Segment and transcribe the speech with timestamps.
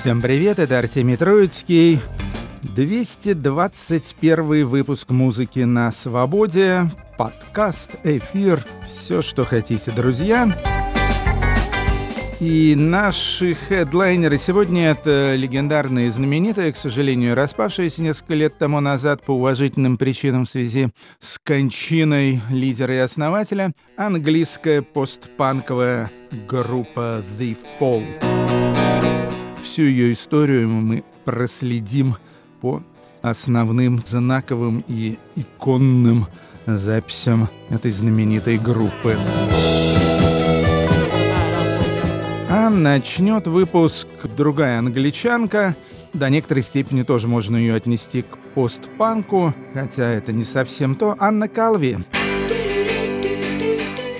[0.00, 2.00] Всем привет, это Артемий Троицкий.
[2.62, 10.83] 221 выпуск музыки на свободе, подкаст, эфир, все, что хотите, друзья.
[12.40, 19.22] И наши хедлайнеры сегодня это легендарные и знаменитые, к сожалению, распавшиеся несколько лет тому назад
[19.24, 20.88] по уважительным причинам в связи
[21.20, 26.10] с кончиной лидера и основателя, английская постпанковая
[26.48, 29.60] группа The Fall.
[29.62, 32.16] Всю ее историю мы проследим
[32.60, 32.82] по
[33.22, 36.26] основным знаковым и иконным
[36.66, 39.16] записям этой знаменитой группы.
[42.56, 45.74] А начнет выпуск другая англичанка.
[46.12, 51.16] До некоторой степени тоже можно ее отнести к постпанку, хотя это не совсем то.
[51.18, 51.98] Анна Калви.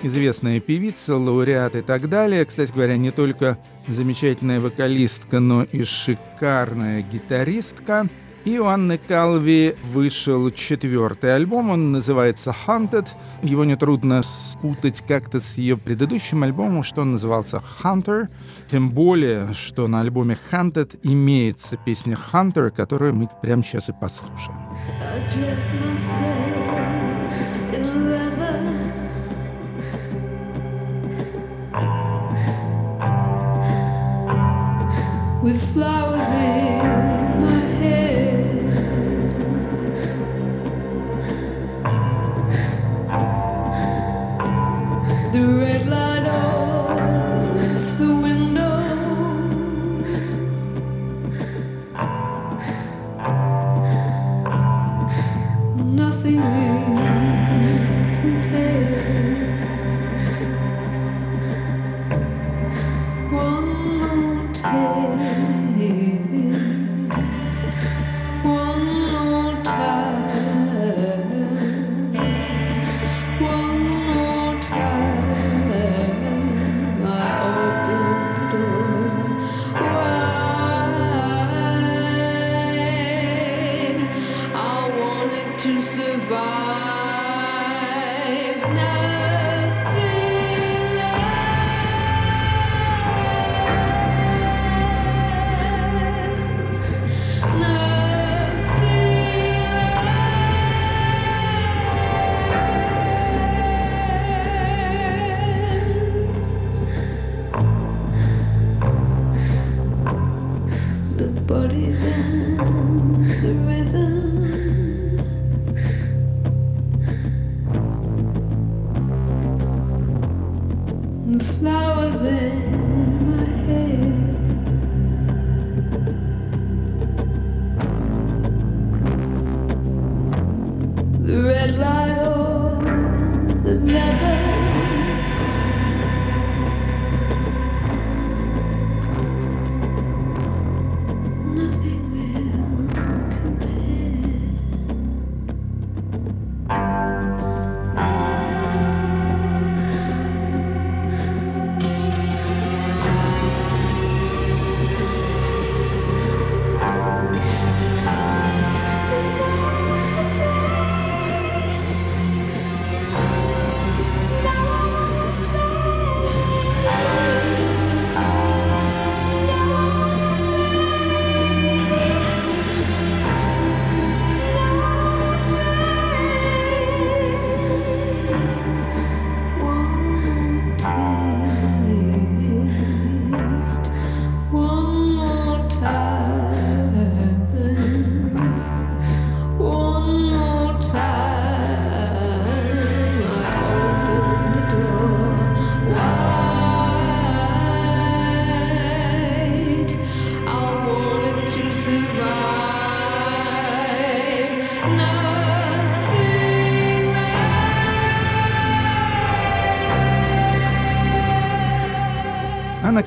[0.02, 2.44] Известная певица, лауреат и так далее.
[2.44, 8.08] Кстати говоря, не только замечательная вокалистка, но и шикарная гитаристка–
[8.44, 8.66] и у
[9.08, 13.08] Калви вышел четвертый альбом, он называется «Haunted».
[13.42, 18.28] Его нетрудно спутать как-то с ее предыдущим альбомом, что он назывался «Hunter».
[18.66, 24.58] Тем более, что на альбоме «Haunted» имеется песня «Hunter», которую мы прямо сейчас и послушаем.
[35.42, 37.23] With flowers in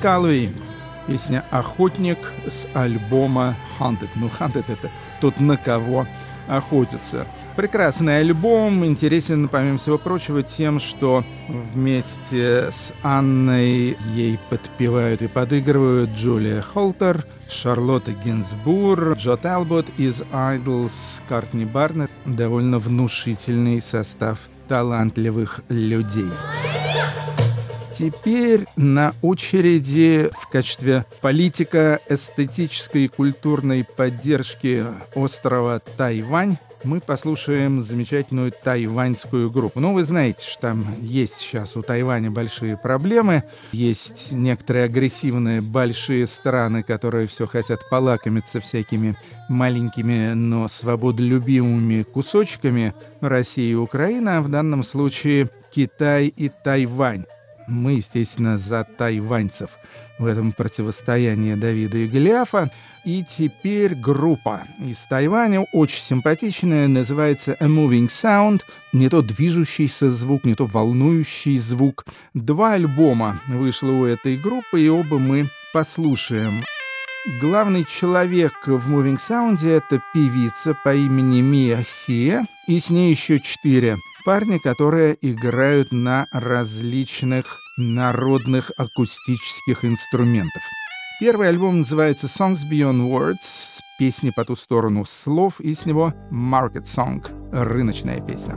[0.00, 0.50] Калви.
[1.06, 4.08] Песня «Охотник» с альбома «Hunted».
[4.14, 4.90] Ну, «Hunted»— это
[5.20, 6.06] тот, на кого
[6.46, 7.26] охотятся.
[7.56, 16.10] Прекрасный альбом, интересен, помимо всего прочего, тем, что вместе с Анной ей подпевают и подыгрывают
[16.10, 22.10] Джулия Холтер, Шарлотта Гинзбур, Джо Талбот из Idols, Картни Барнетт.
[22.24, 26.30] Довольно внушительный состав талантливых людей.
[27.98, 34.84] Теперь на очереди в качестве политика эстетической и культурной поддержки
[35.16, 39.80] острова Тайвань мы послушаем замечательную тайваньскую группу.
[39.80, 43.42] Ну, вы знаете, что там есть сейчас у Тайваня большие проблемы.
[43.72, 49.16] Есть некоторые агрессивные большие страны, которые все хотят полакомиться всякими
[49.48, 57.24] маленькими, но свободолюбимыми кусочками России и Украины, а в данном случае Китай и Тайвань.
[57.68, 59.70] Мы, естественно, за тайваньцев
[60.18, 62.70] в этом противостоянии Давида и Голиафа.
[63.04, 68.62] И теперь группа из Тайваня, очень симпатичная, называется A Moving Sound.
[68.92, 72.04] Не то движущийся звук, не то волнующий звук.
[72.34, 76.64] Два альбома вышло у этой группы, и оба мы послушаем.
[77.40, 83.38] Главный человек в Moving Sound это певица по имени Мия Сия, и с ней еще
[83.38, 90.62] четыре парни, которые играют на различных народных акустических инструментах.
[91.20, 96.84] Первый альбом называется Songs Beyond Words, песни по ту сторону слов, и с него Market
[96.84, 98.56] Song, рыночная песня.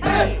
[0.00, 0.40] Hey!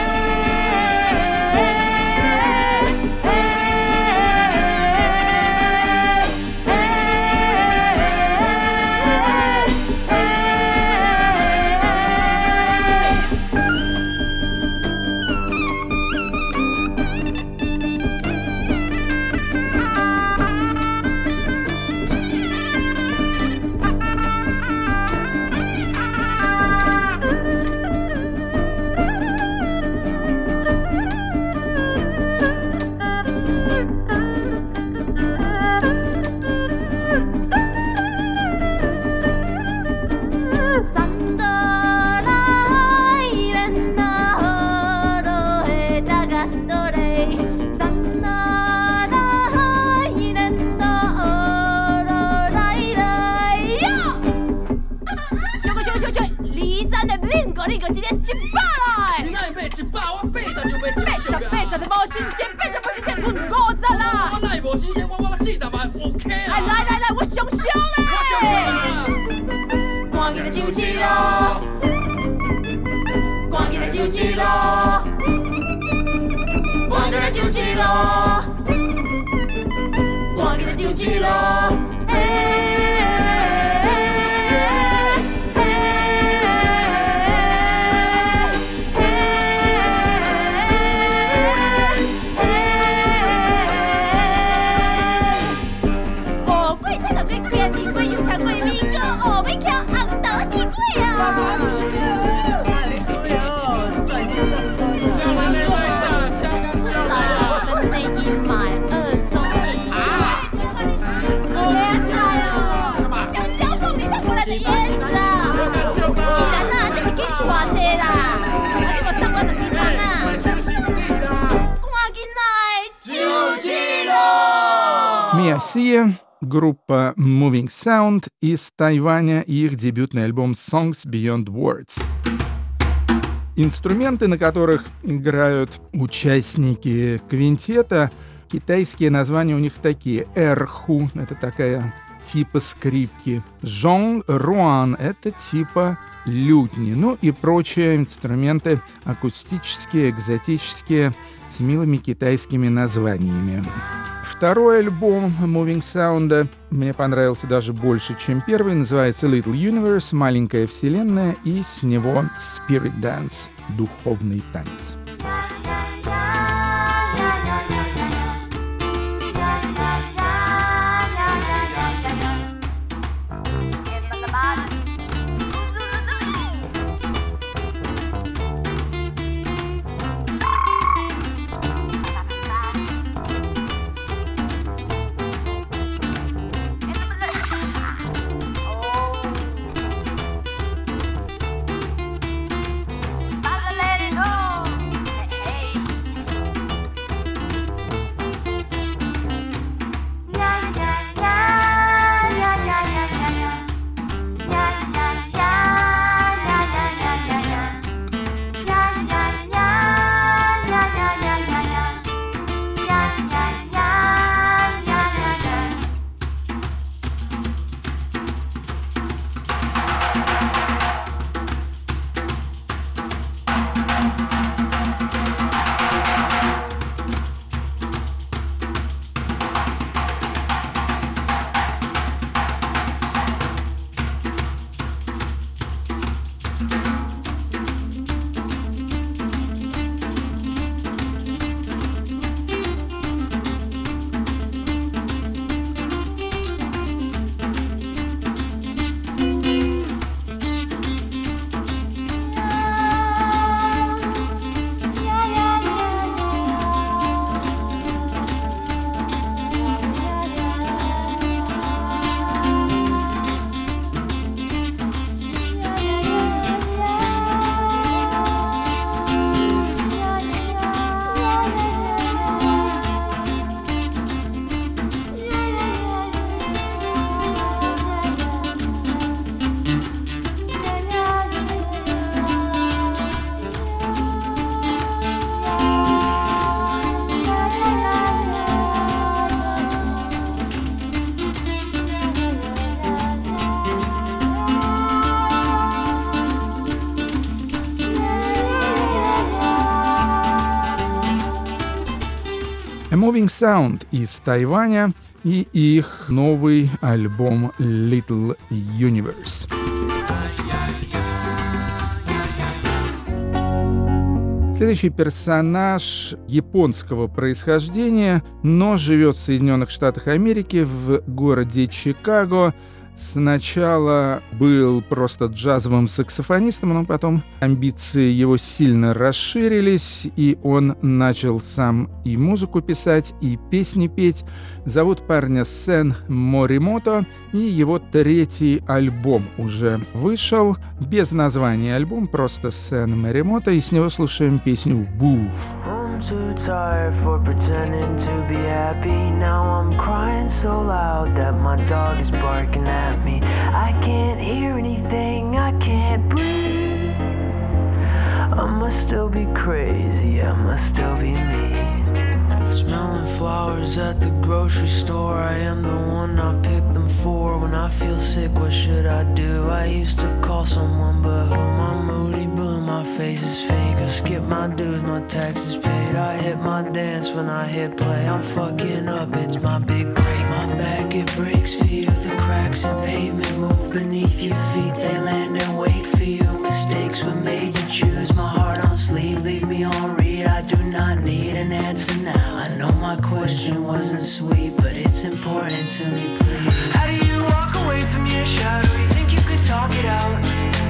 [71.01, 71.61] 咯，
[73.51, 75.03] 赶紧来救济咯，
[76.89, 78.43] 赶紧来救济咯，
[80.37, 81.27] 赶紧来救济咯，
[82.07, 82.60] 嘿。
[125.91, 132.01] Россия, группа Moving Sound из Тайваня и их дебютный альбом Songs Beyond Words.
[133.57, 138.09] Инструменты, на которых играют участники квинтета,
[138.49, 140.27] китайские названия у них такие.
[140.33, 141.93] Эрху— это такая
[142.31, 143.43] типа скрипки.
[143.61, 146.93] Жон Руан— это типа лютни.
[146.93, 151.13] Ну и прочие инструменты акустические, экзотические,
[151.49, 153.61] с милыми китайскими названиями.
[154.41, 158.73] Второй альбом Moving Sound мне понравился даже больше, чем первый.
[158.73, 162.23] Называется Little Universe, маленькая вселенная, и с него
[162.67, 164.95] Spirit Dance, духовный танец.
[302.91, 304.91] Moving Sound из Тайваня
[305.23, 309.47] и их новый альбом Little Universe.
[314.57, 322.53] Следующий персонаж японского происхождения, но живет в Соединенных Штатах Америки в городе Чикаго–
[323.01, 331.89] Сначала был просто джазовым саксофонистом, но потом амбиции его сильно расширились, и он начал сам
[332.05, 334.23] и музыку писать, и песни петь.
[334.65, 342.97] Зовут парня Сен Моримото, и его третий альбом уже вышел, без названия альбом, просто Сен
[343.01, 345.80] Моримото, и с него слушаем песню «Буф».
[346.09, 348.89] Too tired for pretending to be happy.
[348.89, 353.19] Now I'm crying so loud that my dog is barking at me.
[353.21, 356.95] I can't hear anything, I can't breathe.
[358.33, 362.55] I must still be crazy, I must still be me.
[362.55, 365.15] Smelling flowers at the grocery store.
[365.15, 367.37] I am the one I pick them for.
[367.37, 369.47] When I feel sick, what should I do?
[369.49, 371.35] I used to call someone, but who?
[371.35, 372.27] My moody
[372.71, 373.79] my face is fake.
[373.85, 375.95] I skip my dues, my taxes paid.
[375.97, 378.07] I hit my dance when I hit play.
[378.07, 380.23] I'm fucking up, it's my big break.
[380.35, 381.91] My back, it breaks for you.
[382.05, 384.73] The cracks in pavement move beneath your feet.
[384.75, 386.29] They land and wait for you.
[386.39, 388.15] Mistakes were made, you choose.
[388.15, 390.27] My heart on sleeve, leave me on read.
[390.27, 392.35] I do not need an answer now.
[392.45, 396.71] I know my question wasn't sweet, but it's important to me, please.
[396.71, 398.71] How do you walk away from your shadow?
[398.81, 400.60] You think you could talk it out?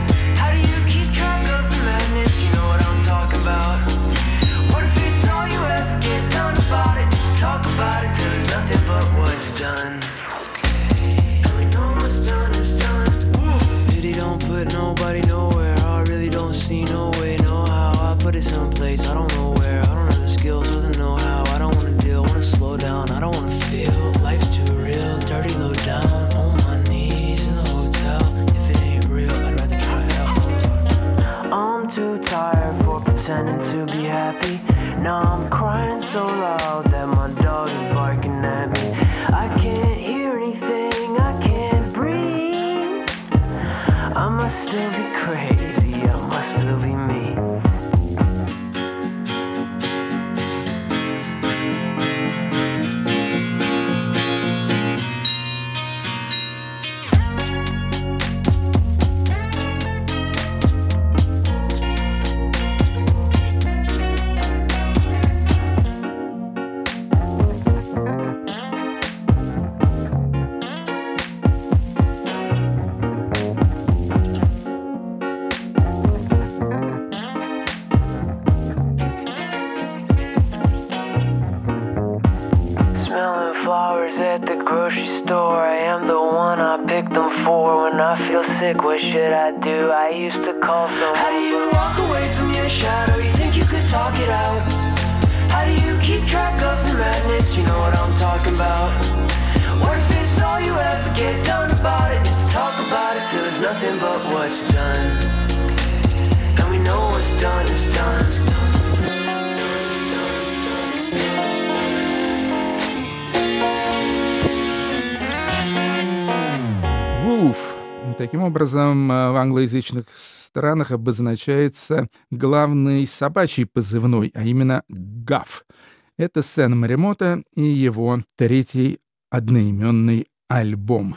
[103.82, 105.20] Nothing but what's done.
[106.60, 108.22] And we know what's done is done.
[117.24, 117.76] Вуф.
[118.18, 125.66] Таким образом, э, в англоязычных странах обозначается главный собачий позывной, а именно гаф.
[126.18, 129.00] Это Сен Маримото и его третий
[129.32, 131.16] одноименный альбом.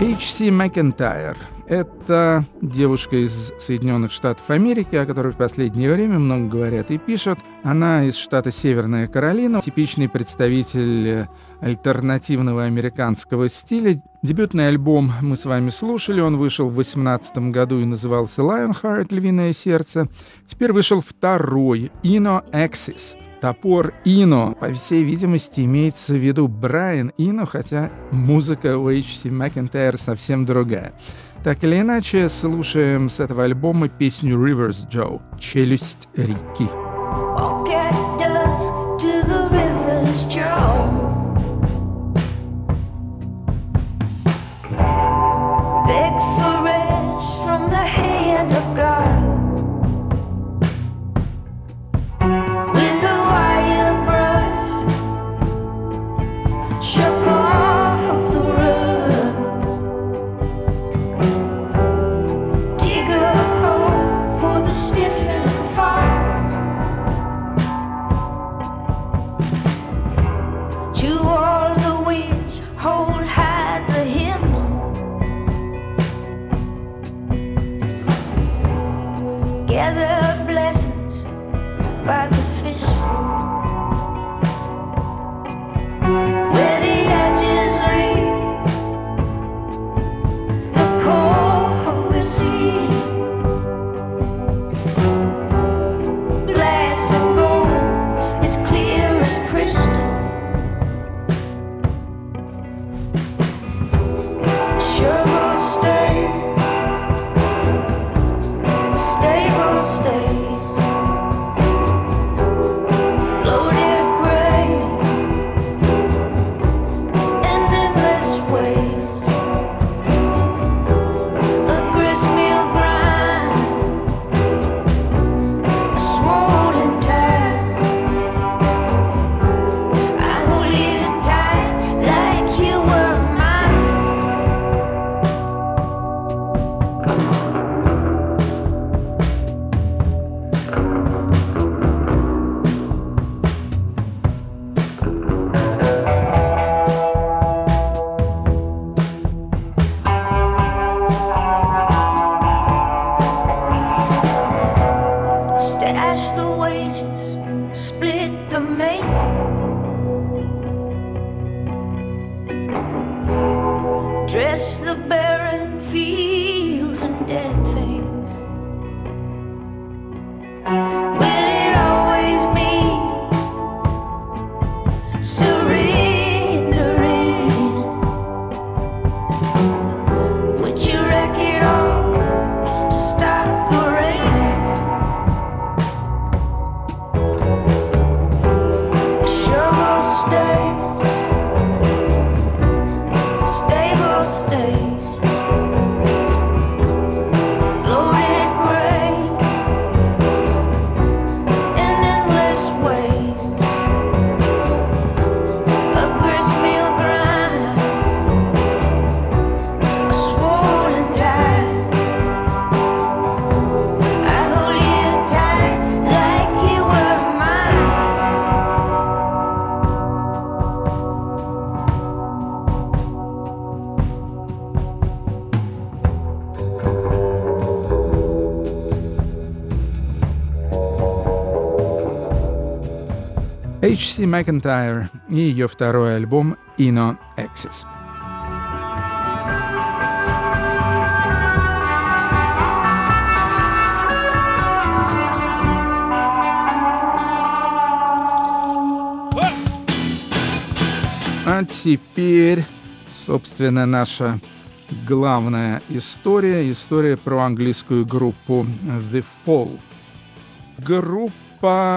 [0.00, 0.50] H.C.
[0.50, 1.36] Макентайр—
[1.68, 7.38] это девушка из Соединенных Штатов Америки, о которой в последнее время много говорят и пишут.
[7.62, 11.28] Она из штата Северная Каролина, типичный представитель
[11.60, 14.02] альтернативного американского стиля.
[14.22, 19.52] Дебютный альбом мы с вами слушали, он вышел в 2018 году и назывался Lionheart— «Львиное
[19.52, 20.08] сердце».
[20.48, 27.44] Теперь вышел второй— Ino Axis— Топор Ино, по всей видимости, имеется в виду Брайан Ино,
[27.44, 29.30] хотя музыка у H.C.
[29.30, 30.94] Макентайр совсем другая.
[31.42, 36.70] Так или иначе, слушаем с этого альбома песню Rivers Joe «Челюсть реки».
[36.70, 38.03] What
[79.84, 80.23] together.
[233.84, 234.24] H.C.
[234.24, 237.84] McIntyre и ее второй альбом «Inno Axis».
[251.46, 252.64] А теперь,
[253.26, 254.40] собственно, наша
[255.06, 256.72] главная история.
[256.72, 258.64] История про английскую группу
[259.12, 259.78] The Fall.
[260.78, 261.43] Группа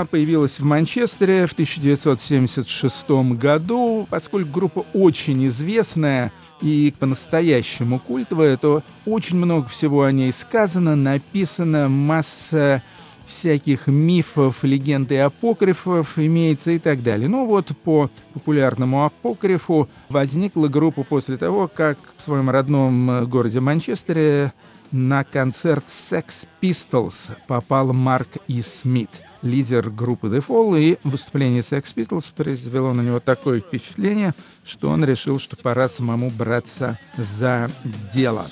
[0.09, 4.07] появилась в Манчестере в 1976 году.
[4.09, 11.89] Поскольку группа очень известная и по-настоящему культовая, то очень много всего о ней сказано, написано,
[11.89, 12.81] масса
[13.27, 17.27] всяких мифов, легенд и апокрифов имеется и так далее.
[17.27, 24.53] Ну вот по популярному апокрифу возникла группа после того, как в своем родном городе Манчестере
[24.91, 28.61] на концерт Sex Pistols попал Марк И.
[28.61, 29.09] Смит,
[29.41, 35.03] лидер группы The Fall, и выступление Sex Pistols произвело на него такое впечатление, что он
[35.03, 37.69] решил, что пора самому браться за
[38.13, 38.45] дело.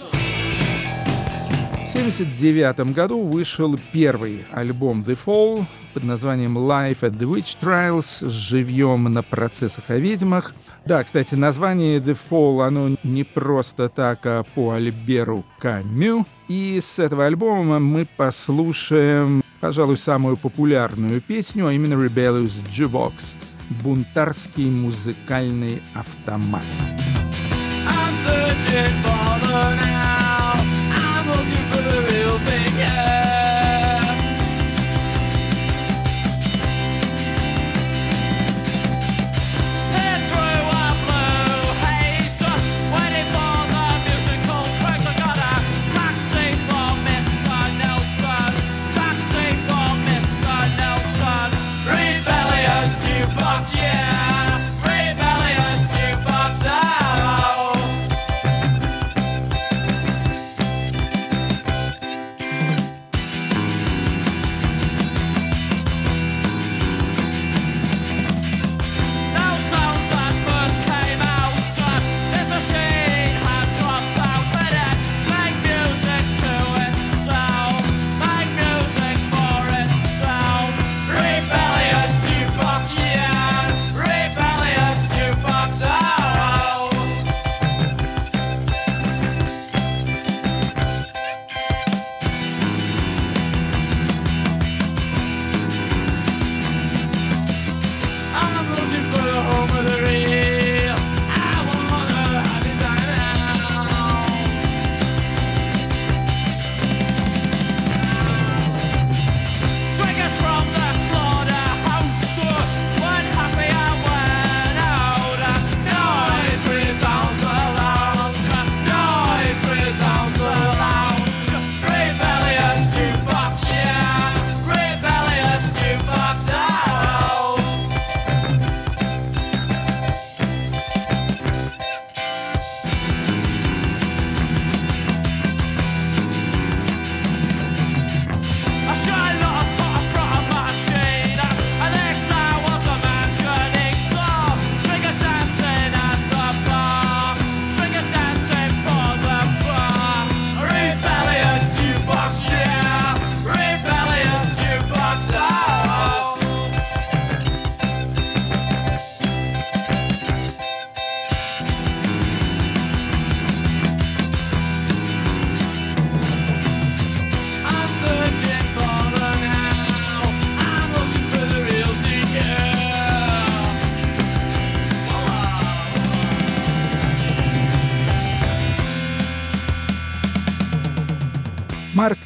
[1.86, 5.66] В 1979 году вышел первый альбом The Fall
[5.96, 10.54] под названием Life at the Witch Trials живьем на процессах о ведьмах.
[10.86, 16.28] Да, кстати, название The Fall, оно не просто так, а по Альберу Камю.
[16.50, 23.36] И с этого альбома мы послушаем, пожалуй, самую популярную песню, а именно Rebellious Jukebox—
[23.82, 26.66] бунтарский музыкальный автомат.
[27.88, 30.60] I'm searching for the now.
[30.92, 32.78] I'm looking for the real thing.
[32.78, 33.15] Yeah.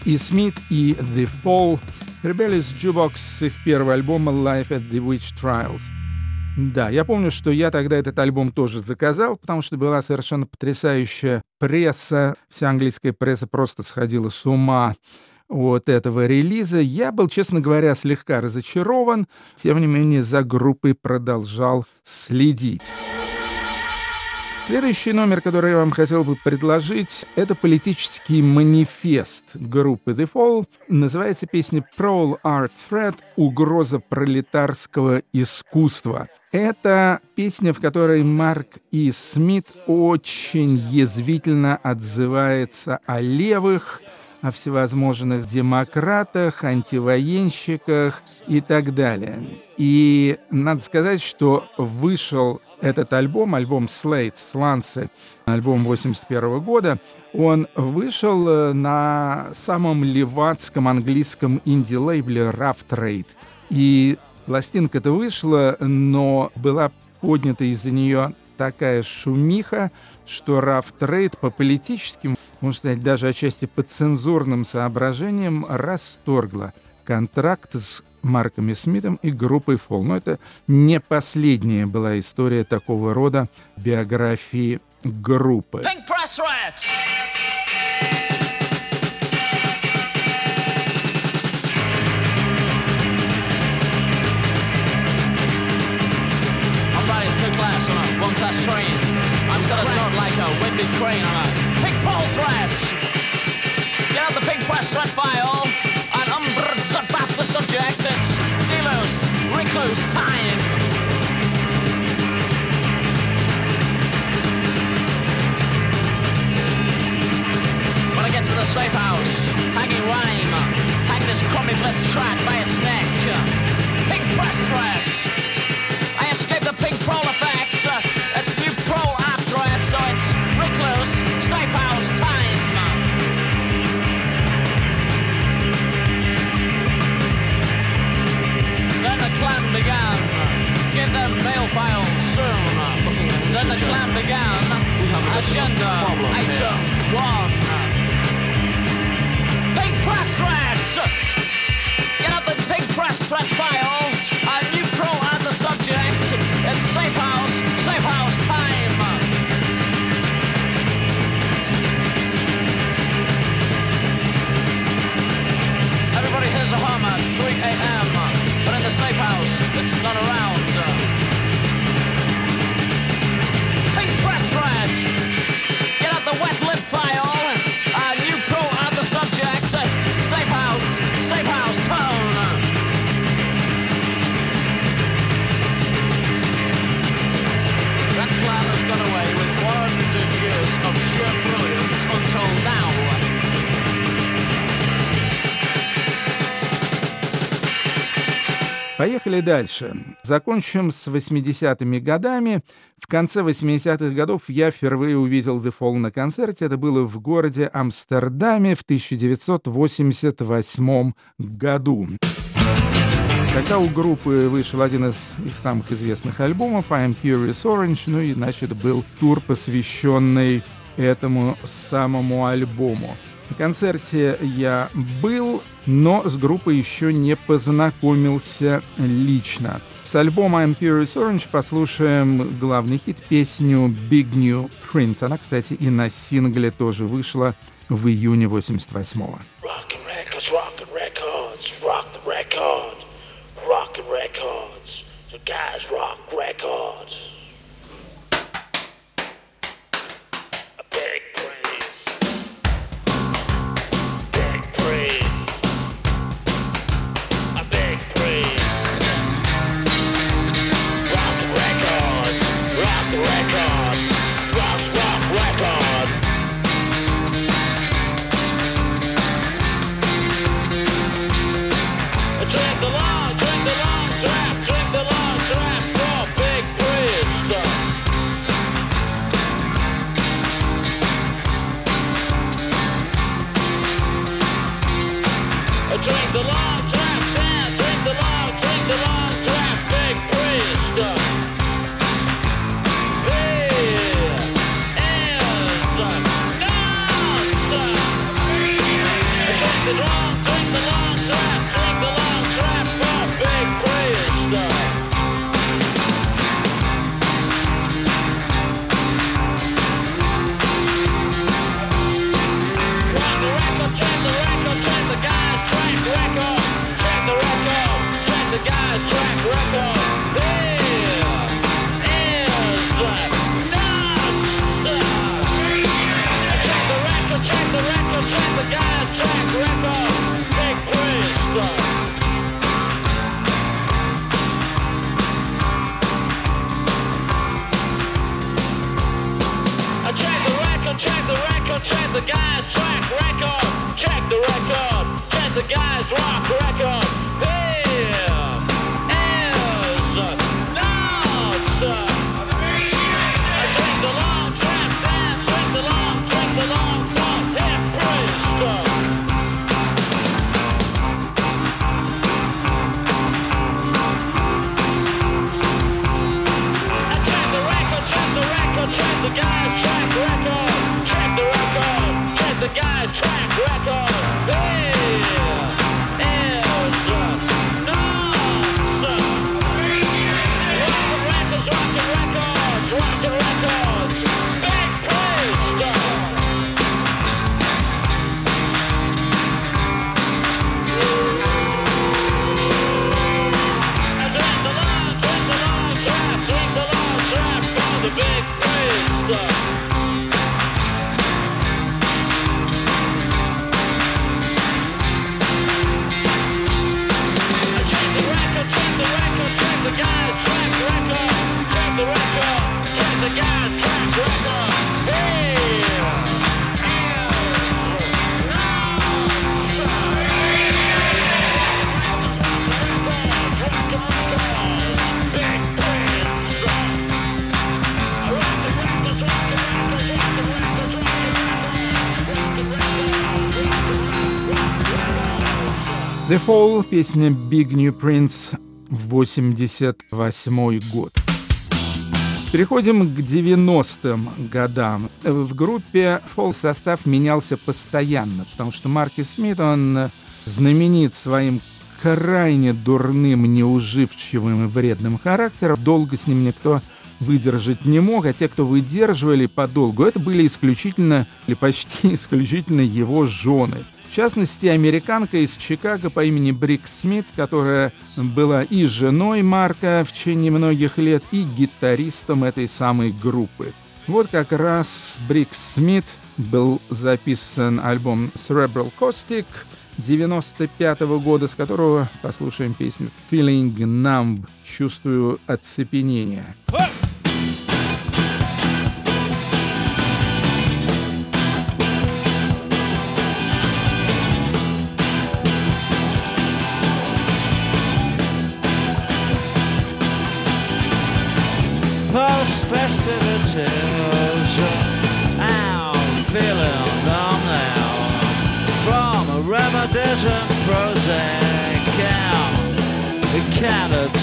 [0.10, 1.80] И Смит и The Fall,
[2.24, 5.84] Rebellious Jukebox с их первого альбома Life at the Witch Trials.
[6.58, 11.44] Да, я помню, что я тогда этот альбом тоже заказал, потому что была совершенно потрясающая
[11.60, 12.34] пресса.
[12.50, 14.96] Вся английская пресса просто сходила с ума
[15.48, 16.80] от этого релиза.
[16.80, 19.28] Я был, честно говоря, слегка разочарован.
[19.62, 22.92] Тем не менее, за группой продолжал следить.
[24.70, 30.68] Следующий номер, который я вам хотел бы предложить, это политический манифест группы The Fall.
[30.88, 36.28] Называется песня Prowl Art Threat «Угроза пролетарского искусства».
[36.52, 39.12] Это песня, в которой Марк И.
[39.12, 44.04] Смит очень язвительно отзывается о левых,
[44.44, 49.40] о всевозможных демократах, антивоенщиках и так далее.
[49.78, 55.10] И надо сказать, что вышел этот альбом, альбом Slates, Сланцы,
[55.46, 57.00] альбом 81 года,
[57.34, 63.28] он вышел э, на самом левацком английском инди-лейбле Rough Trade.
[63.70, 69.92] И пластинка-то вышла, но была поднята из-за нее такая шумиха,
[70.26, 78.04] что Rough Trade по политическим, можно сказать, даже отчасти по цензурным соображениям расторгла контракт с
[78.22, 80.04] Марком и Смитом и группой Фолл.
[80.04, 85.82] Но это не последняя была история такого рода биографии группы.
[85.82, 86.90] Pink press rats!
[96.96, 98.94] I'm riding two class on a one class train.
[99.50, 101.48] I'm set not like a windy crane on a
[101.82, 102.94] pink pole threads.
[104.12, 105.39] Get out the pink press thread file
[109.90, 109.98] When
[118.24, 120.54] I get to the safe house, hanging rhyme,
[121.08, 123.08] hang this crummy blitz track by its neck.
[124.10, 125.59] Pink press threads.
[143.70, 144.58] The clan began.
[145.38, 145.92] Agenda
[146.34, 146.78] item
[147.14, 147.54] one.
[149.78, 150.98] Pink press threads.
[152.18, 154.10] Get up the pink press thread file.
[154.50, 156.34] A new pro and the subject.
[156.66, 157.39] It's safe house,
[199.00, 199.96] Поехали дальше.
[200.24, 202.62] Закончим с 80-ми годами.
[203.02, 206.66] В конце 80-х годов я впервые увидел The Fall на концерте.
[206.66, 212.10] Это было в городе Амстердаме в 1988 году.
[213.54, 218.34] Когда у группы вышел один из их самых известных альбомов «I'm Curious Orange», ну и,
[218.34, 220.62] значит, был тур, посвященный
[220.98, 223.16] этому самому альбому.
[223.50, 224.90] На концерте я
[225.22, 229.82] был, но с группой еще не познакомился лично.
[230.04, 235.24] С альбома I'm Curious Orange послушаем главный хит, песню Big New Prince.
[235.24, 237.56] Она, кстати, и на сингле тоже вышла
[237.90, 239.40] в июне 88-го.
[239.64, 242.98] Rockin' records, rockin' records, rock the record.
[243.68, 247.29] Rockin' records, the guys rock records.
[436.30, 438.56] The Fall, песня Big New Prince,
[438.90, 441.12] 88 год.
[442.52, 445.10] Переходим к 90-м годам.
[445.24, 450.12] В группе Fall состав менялся постоянно, потому что Марки Смит, он
[450.46, 451.64] знаменит своим
[452.00, 455.80] крайне дурным, неуживчивым и вредным характером.
[455.84, 456.84] Долго с ним никто
[457.20, 463.26] выдержать не мог, а те, кто выдерживали подолгу, это были исключительно или почти исключительно его
[463.26, 470.04] жены– в частности, американка из Чикаго по имени Брик Смит, которая была и женой Марка
[470.06, 473.72] в течение многих лет, и гитаристом этой самой группы.
[474.08, 476.06] Вот как раз Брик Смит
[476.38, 479.46] был записан альбом Cerebral Caustic
[480.00, 486.56] 95 года, с которого послушаем песню Feeling Numb, чувствую оцепенение.
[486.70, 487.09] Hey!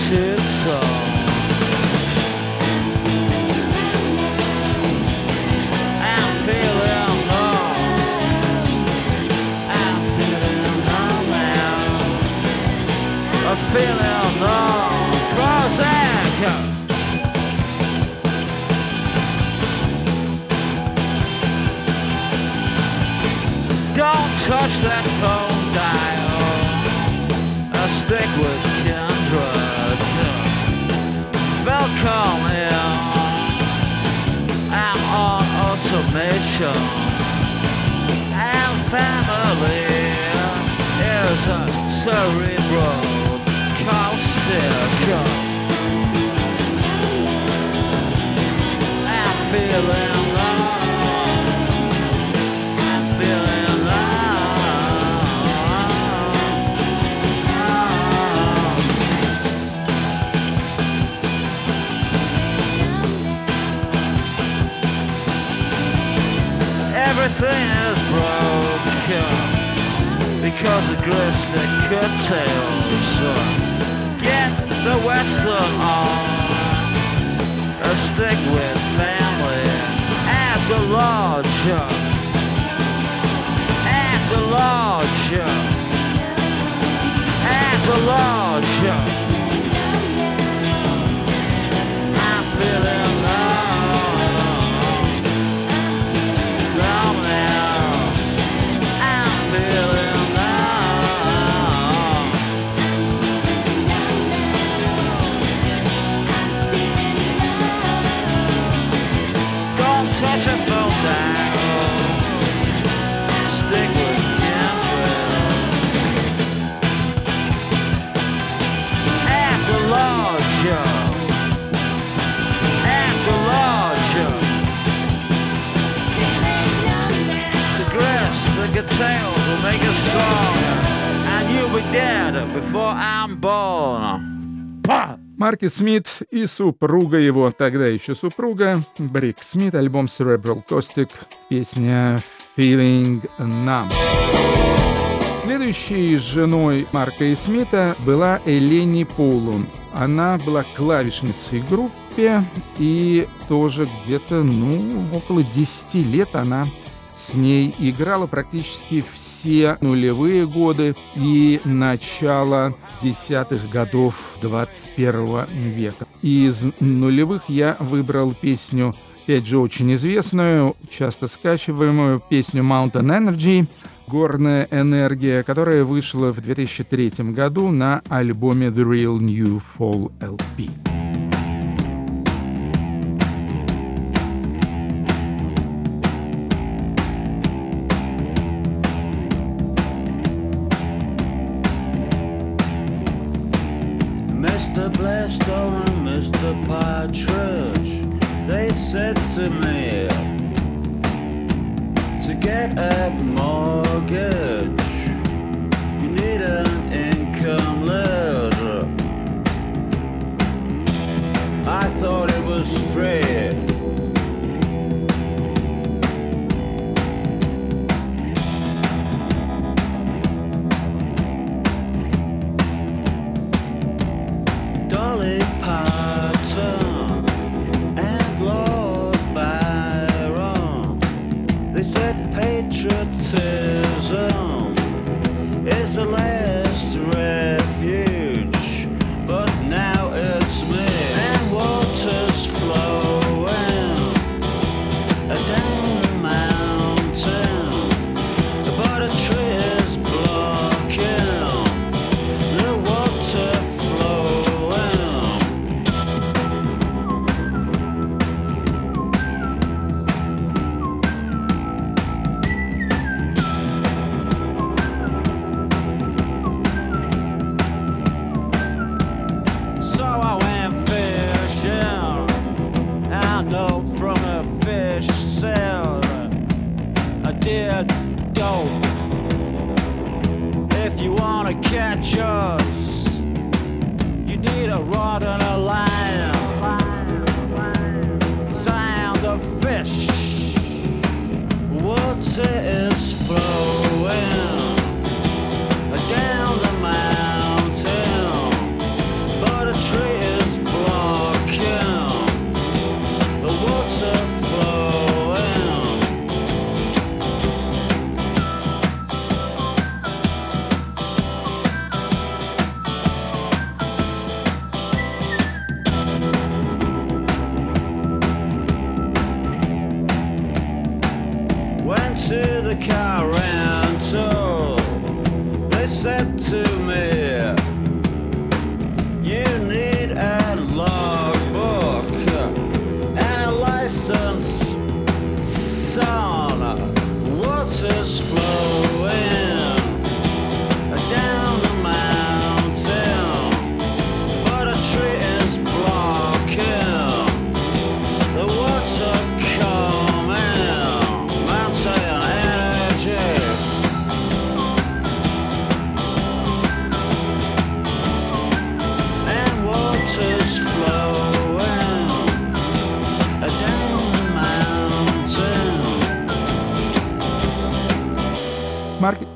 [0.06, 0.35] should.
[135.46, 141.08] Марки Смит и супруга его, тогда еще супруга, Брик Смит, альбом Cerebral Caustic,
[141.48, 142.18] песня
[142.56, 143.92] Feeling Numb.
[145.40, 149.64] Следующей женой Марка и Смита была Элени Полун.
[149.94, 152.42] Она была клавишницей группе,
[152.78, 156.66] и тоже где-то, ну, около 10 лет она
[157.26, 166.06] с ней играла практически все нулевые годы и начало десятых годов 21 века.
[166.22, 173.66] Из нулевых я выбрал песню, опять же, очень известную, часто скачиваемую песню Mountain Energy,
[174.06, 180.95] «Горная энергия», которая вышла в 2003 году на альбоме The Real New Fall LP.
[198.92, 200.06] Said to me
[202.24, 204.80] to get a mortgage,
[206.00, 208.86] you need an income letter.
[211.68, 213.25] I thought it was free.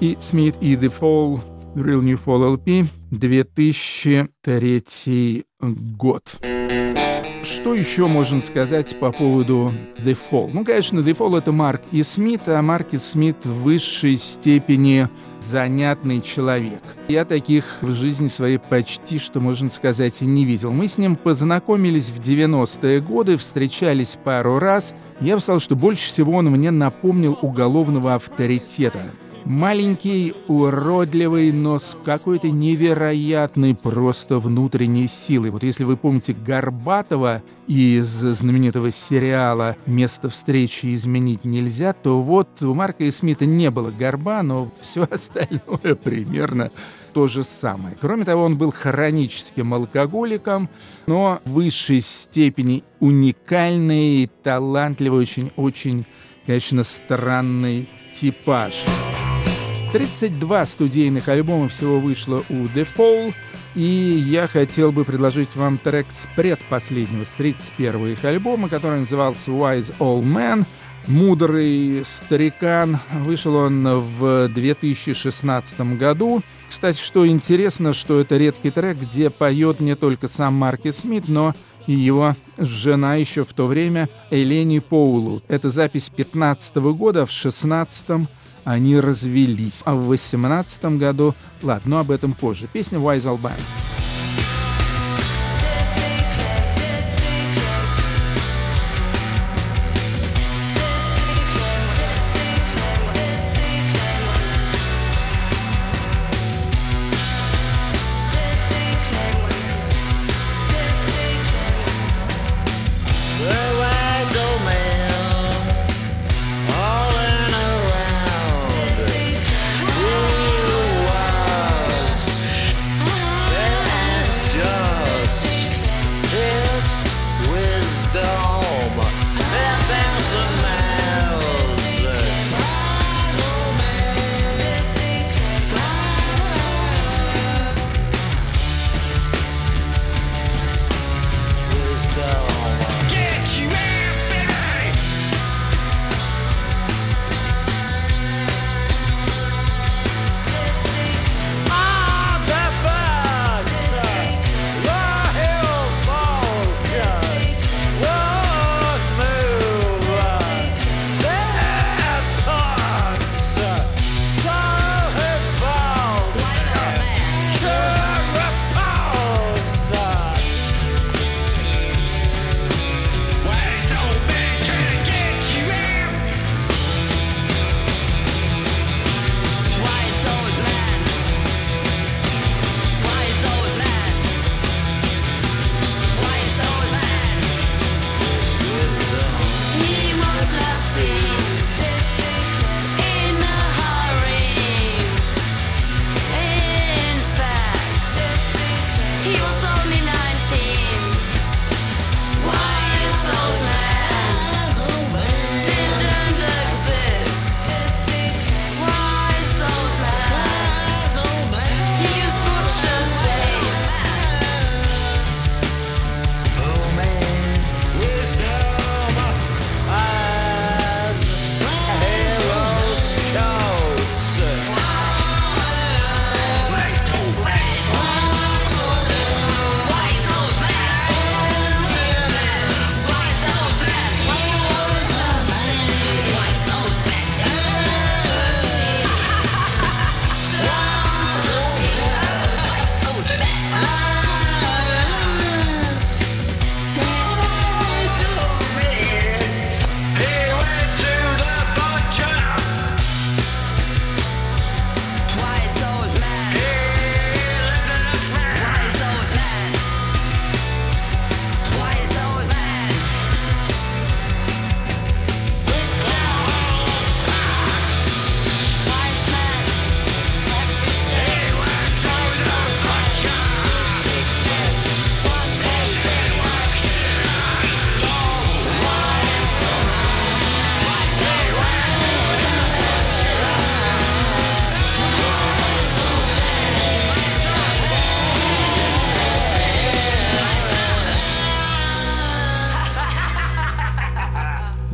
[0.01, 1.41] И Смит и The Fall,
[1.75, 6.39] Real New Fall LP, 2003 год.
[7.43, 10.51] Что еще можно сказать по поводу The Fall?
[10.53, 15.09] Ну, конечно, The Fall— это Марк и Смит, а Марк и Смит в высшей степени
[15.41, 16.83] занятный человек.
[17.09, 20.73] Я таких в жизни своей почти, что можно сказать, и не видел.
[20.73, 24.95] Мы с ним познакомились в 90-е годы, встречались пару раз.
[25.21, 29.03] Я бы сказал, что больше всего он мне напомнил уголовного авторитета.
[29.45, 35.51] Маленький, уродливый, но с какой-то невероятной просто внутренней силой.
[35.51, 42.75] Вот если вы помните Горбатова из знаменитого сериала «Место встречи изменить нельзя», то вот у
[42.75, 46.71] Марка и Смита не было горба, но все остальное примерно
[47.15, 47.97] то же самое.
[48.01, 50.69] Кроме того, он был хроническим алкоголиком,
[51.07, 56.07] но в высшей степени уникальный, талантливый, очень-очень,
[56.47, 58.85] конечно, странный типаж.
[59.93, 63.35] 32 студийных альбома всего вышло у The Fall,
[63.75, 69.51] и я хотел бы предложить вам трек с предпоследнего, с 31 их альбома, который назывался
[69.51, 70.65] Wise Old Man.
[71.07, 72.99] Мудрый старикан.
[73.21, 73.85] Вышел он
[74.19, 76.43] в 2016 году.
[76.69, 81.55] Кстати, что интересно, что это редкий трек, где поет не только сам Марки Смит, но
[81.87, 85.43] и его жена еще в то время Элени Поулу.
[85.49, 88.29] Это запись 15 года, в 16
[88.65, 89.83] они развелись.
[89.85, 92.69] А в 18 году, ладно, но об этом позже.
[92.73, 94.00] Песня Wise Old Band.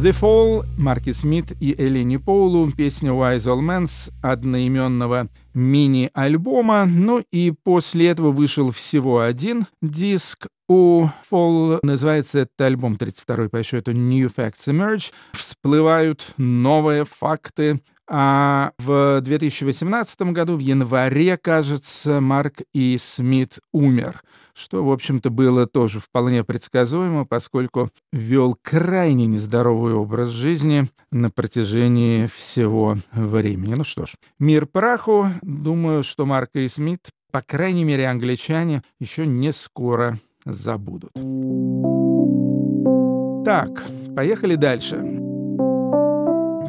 [0.07, 6.85] The Fall, Марки Смит и Элени Поулу, песня Wise Man с одноименного мини-альбома.
[6.87, 11.81] Ну и после этого вышел всего один диск у Fall.
[11.83, 15.11] Называется этот альбом 32 по счету New Facts Emerge.
[15.33, 17.81] Всплывают новые факты.
[18.09, 24.23] А в 2018 году, в январе, кажется, Марк и Смит умер
[24.57, 32.27] что, в общем-то, было тоже вполне предсказуемо, поскольку вел крайне нездоровый образ жизни на протяжении
[32.27, 33.75] всего времени.
[33.75, 35.29] Ну что ж, мир праху.
[35.43, 37.01] Думаю, что Марка и Смит,
[37.31, 41.13] по крайней мере, англичане, еще не скоро забудут.
[43.45, 43.85] Так,
[44.17, 44.97] поехали дальше.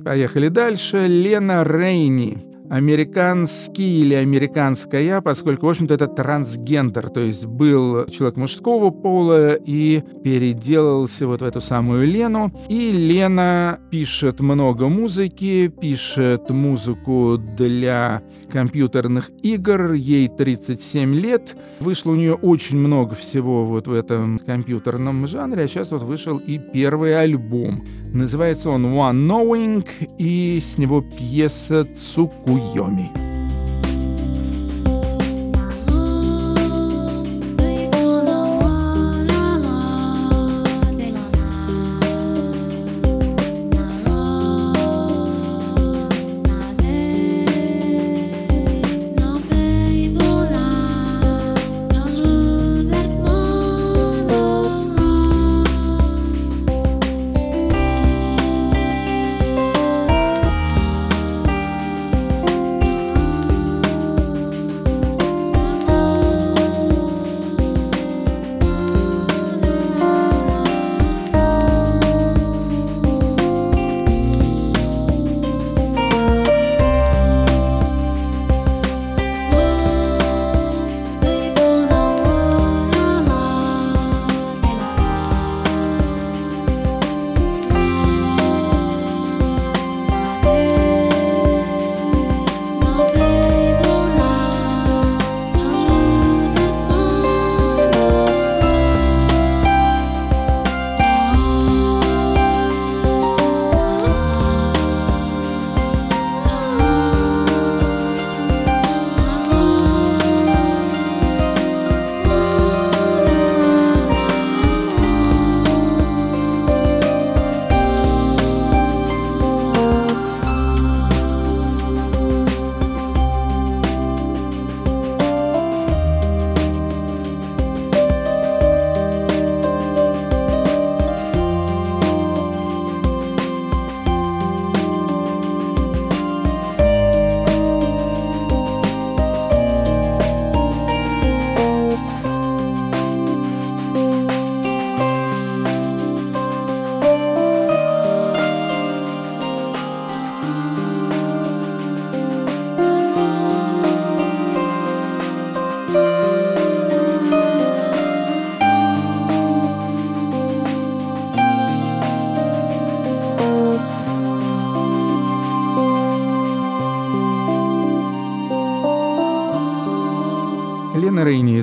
[0.04, 1.08] Поехали дальше.
[1.08, 2.47] Лена Рейни.
[2.70, 10.04] Американский или американская, поскольку, в общем-то, это трансгендер, то есть был человек мужского пола и
[10.24, 12.52] переделался вот в эту самую Лену.
[12.70, 21.56] И Лена пишет много музыки, пишет музыку для компьютерных игр, ей 37 лет.
[21.80, 26.38] Вышло у нее очень много всего вот в этом компьютерном жанре, а сейчас вот вышел
[26.38, 27.86] и первый альбом.
[28.14, 29.88] Называется он One Knowing,
[30.18, 33.37] и с него пьеса Цукуйоми.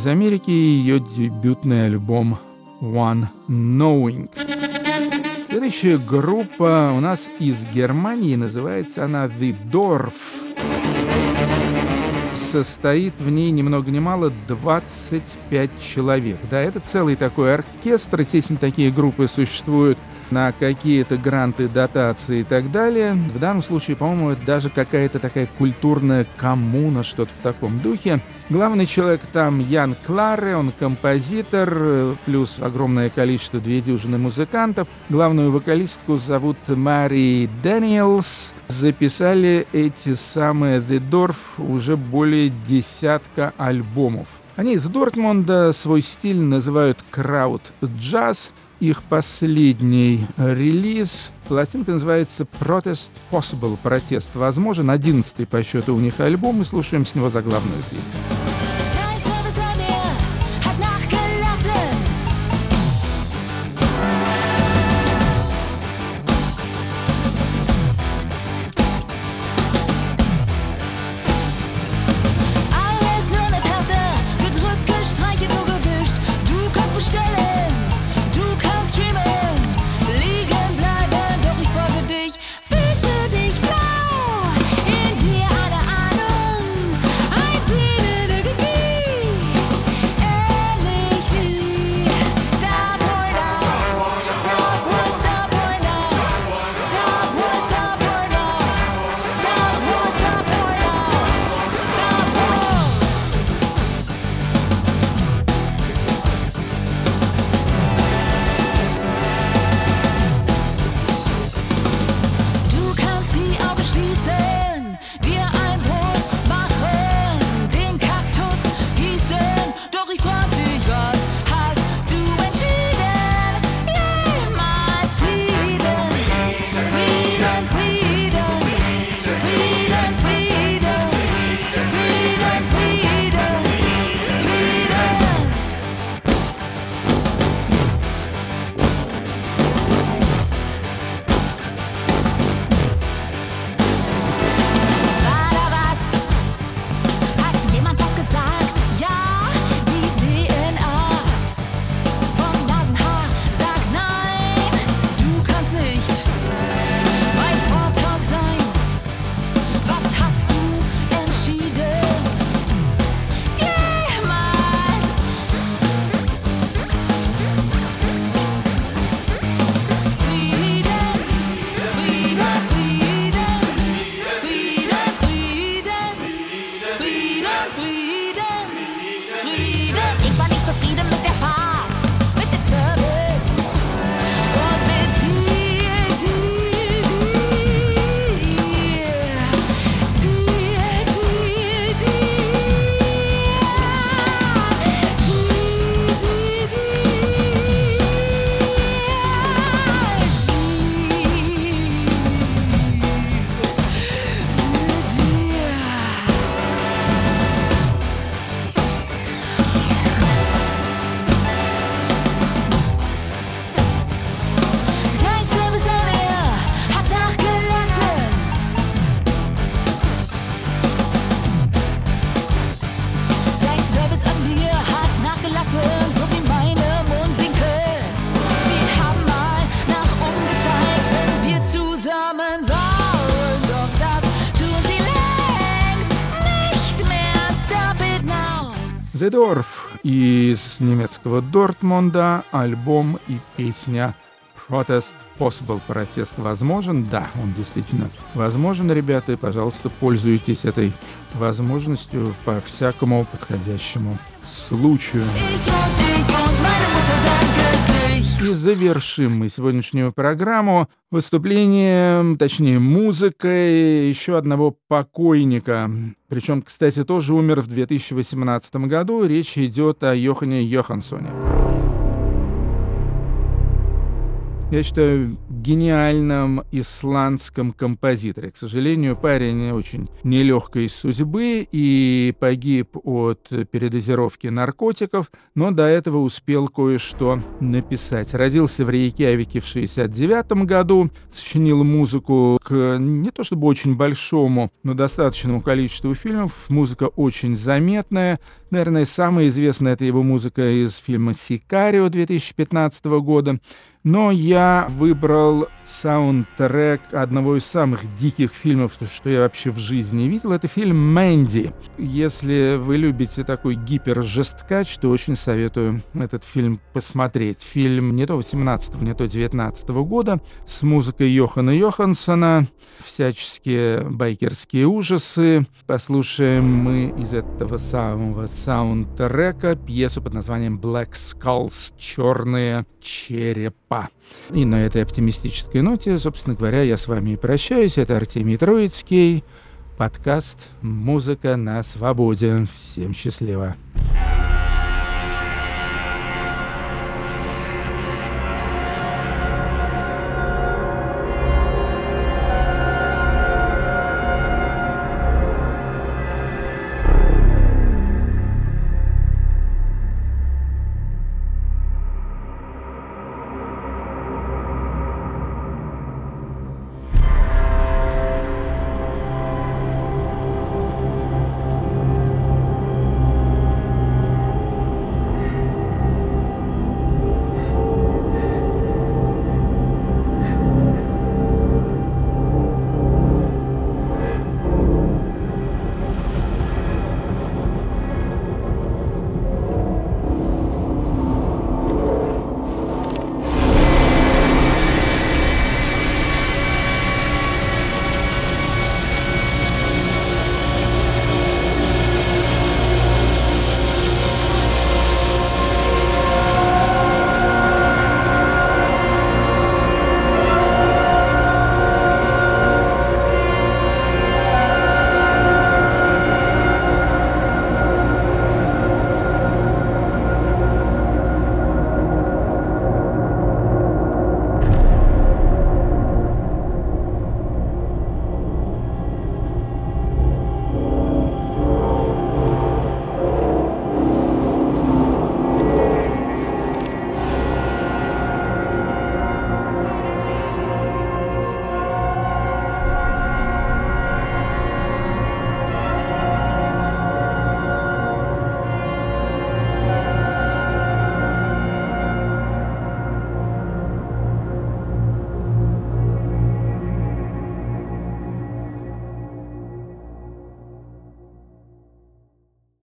[0.04, 2.38] Из Америки и ее дебютный альбом
[2.82, 4.28] One Knowing.
[5.48, 10.12] Следующая группа у нас из Германии, называется она The Dorf.
[12.36, 16.36] Состоит в ней ни много ни мало 25 человек.
[16.50, 18.20] Да, это целый такой оркестр.
[18.20, 19.96] Естественно, такие группы существуют
[20.30, 23.14] на какие-то гранты, дотации и так далее.
[23.14, 28.20] В данном случае, по-моему, это даже какая-то такая культурная коммуна, что-то в таком духе.
[28.50, 34.86] Главный человек там Ян Кларе, он композитор, плюс огромное количество, две дюжины музыкантов.
[35.08, 38.52] Главную вокалистку зовут Мари Дэниелс.
[38.68, 44.28] Записали эти самые The Dorf уже более десятка альбомов.
[44.56, 48.52] Они из Дортмунда, свой стиль называют kraut jazz.
[48.80, 56.60] Их последний релиз, пластинка называется Protest Possible, протест возможен, одиннадцатый по счету у них альбом,
[56.60, 58.33] и слушаем с него заглавную песню.
[239.34, 239.66] Dwarf
[240.04, 244.14] из немецкого Дортмунда, альбом и песня
[244.68, 245.80] Protest Possible.
[245.88, 247.02] Протест возможен?
[247.02, 250.92] Да, он действительно возможен, ребята, и, пожалуйста, пользуйтесь этой
[251.34, 255.24] возможностью по всякому подходящему случаю.
[258.54, 265.90] Завершим мы сегодняшнюю программу выступлением, точнее, музыкой еще одного покойника.
[266.28, 269.24] Причем, кстати, тоже умер в 2018 году.
[269.24, 271.73] Речь идет о Йохане Йохансоне.
[274.70, 278.50] Я считаю, гениальном исландском композиторе.
[278.50, 286.68] К сожалению, парень очень нелегкой судьбы и погиб от передозировки наркотиков, но до этого успел
[286.68, 288.34] кое-что написать.
[288.34, 294.94] Родился в Рейкьявике в 69 году, сочинил музыку к не то чтобы очень большому, но
[294.94, 296.52] достаточному количеству фильмов.
[296.68, 298.40] Музыка очень заметная.
[298.70, 303.60] Наверное, самая известная это его музыка из фильма «Сикарио» 2015 года.
[304.04, 310.52] Но я выбрал саундтрек одного из самых диких фильмов, что я вообще в жизни видел.
[310.52, 311.72] Это фильм «Мэнди».
[311.96, 317.62] Если вы любите такой гипержесткач, то очень советую этот фильм посмотреть.
[317.62, 322.66] Фильм не то 18 не то 19 года с музыкой Йохана Йохансона,
[323.02, 325.66] всяческие байкерские ужасы.
[325.86, 333.93] Послушаем мы из этого самого саундтрека пьесу под названием «Black Skulls»— «Черные черепа».
[334.50, 337.98] И на этой оптимистической ноте, собственно говоря, я с вами и прощаюсь.
[337.98, 339.44] Это Артемий Троицкий,
[339.96, 342.66] подкаст «Музыка на свободе».
[342.92, 343.76] Всем счастливо.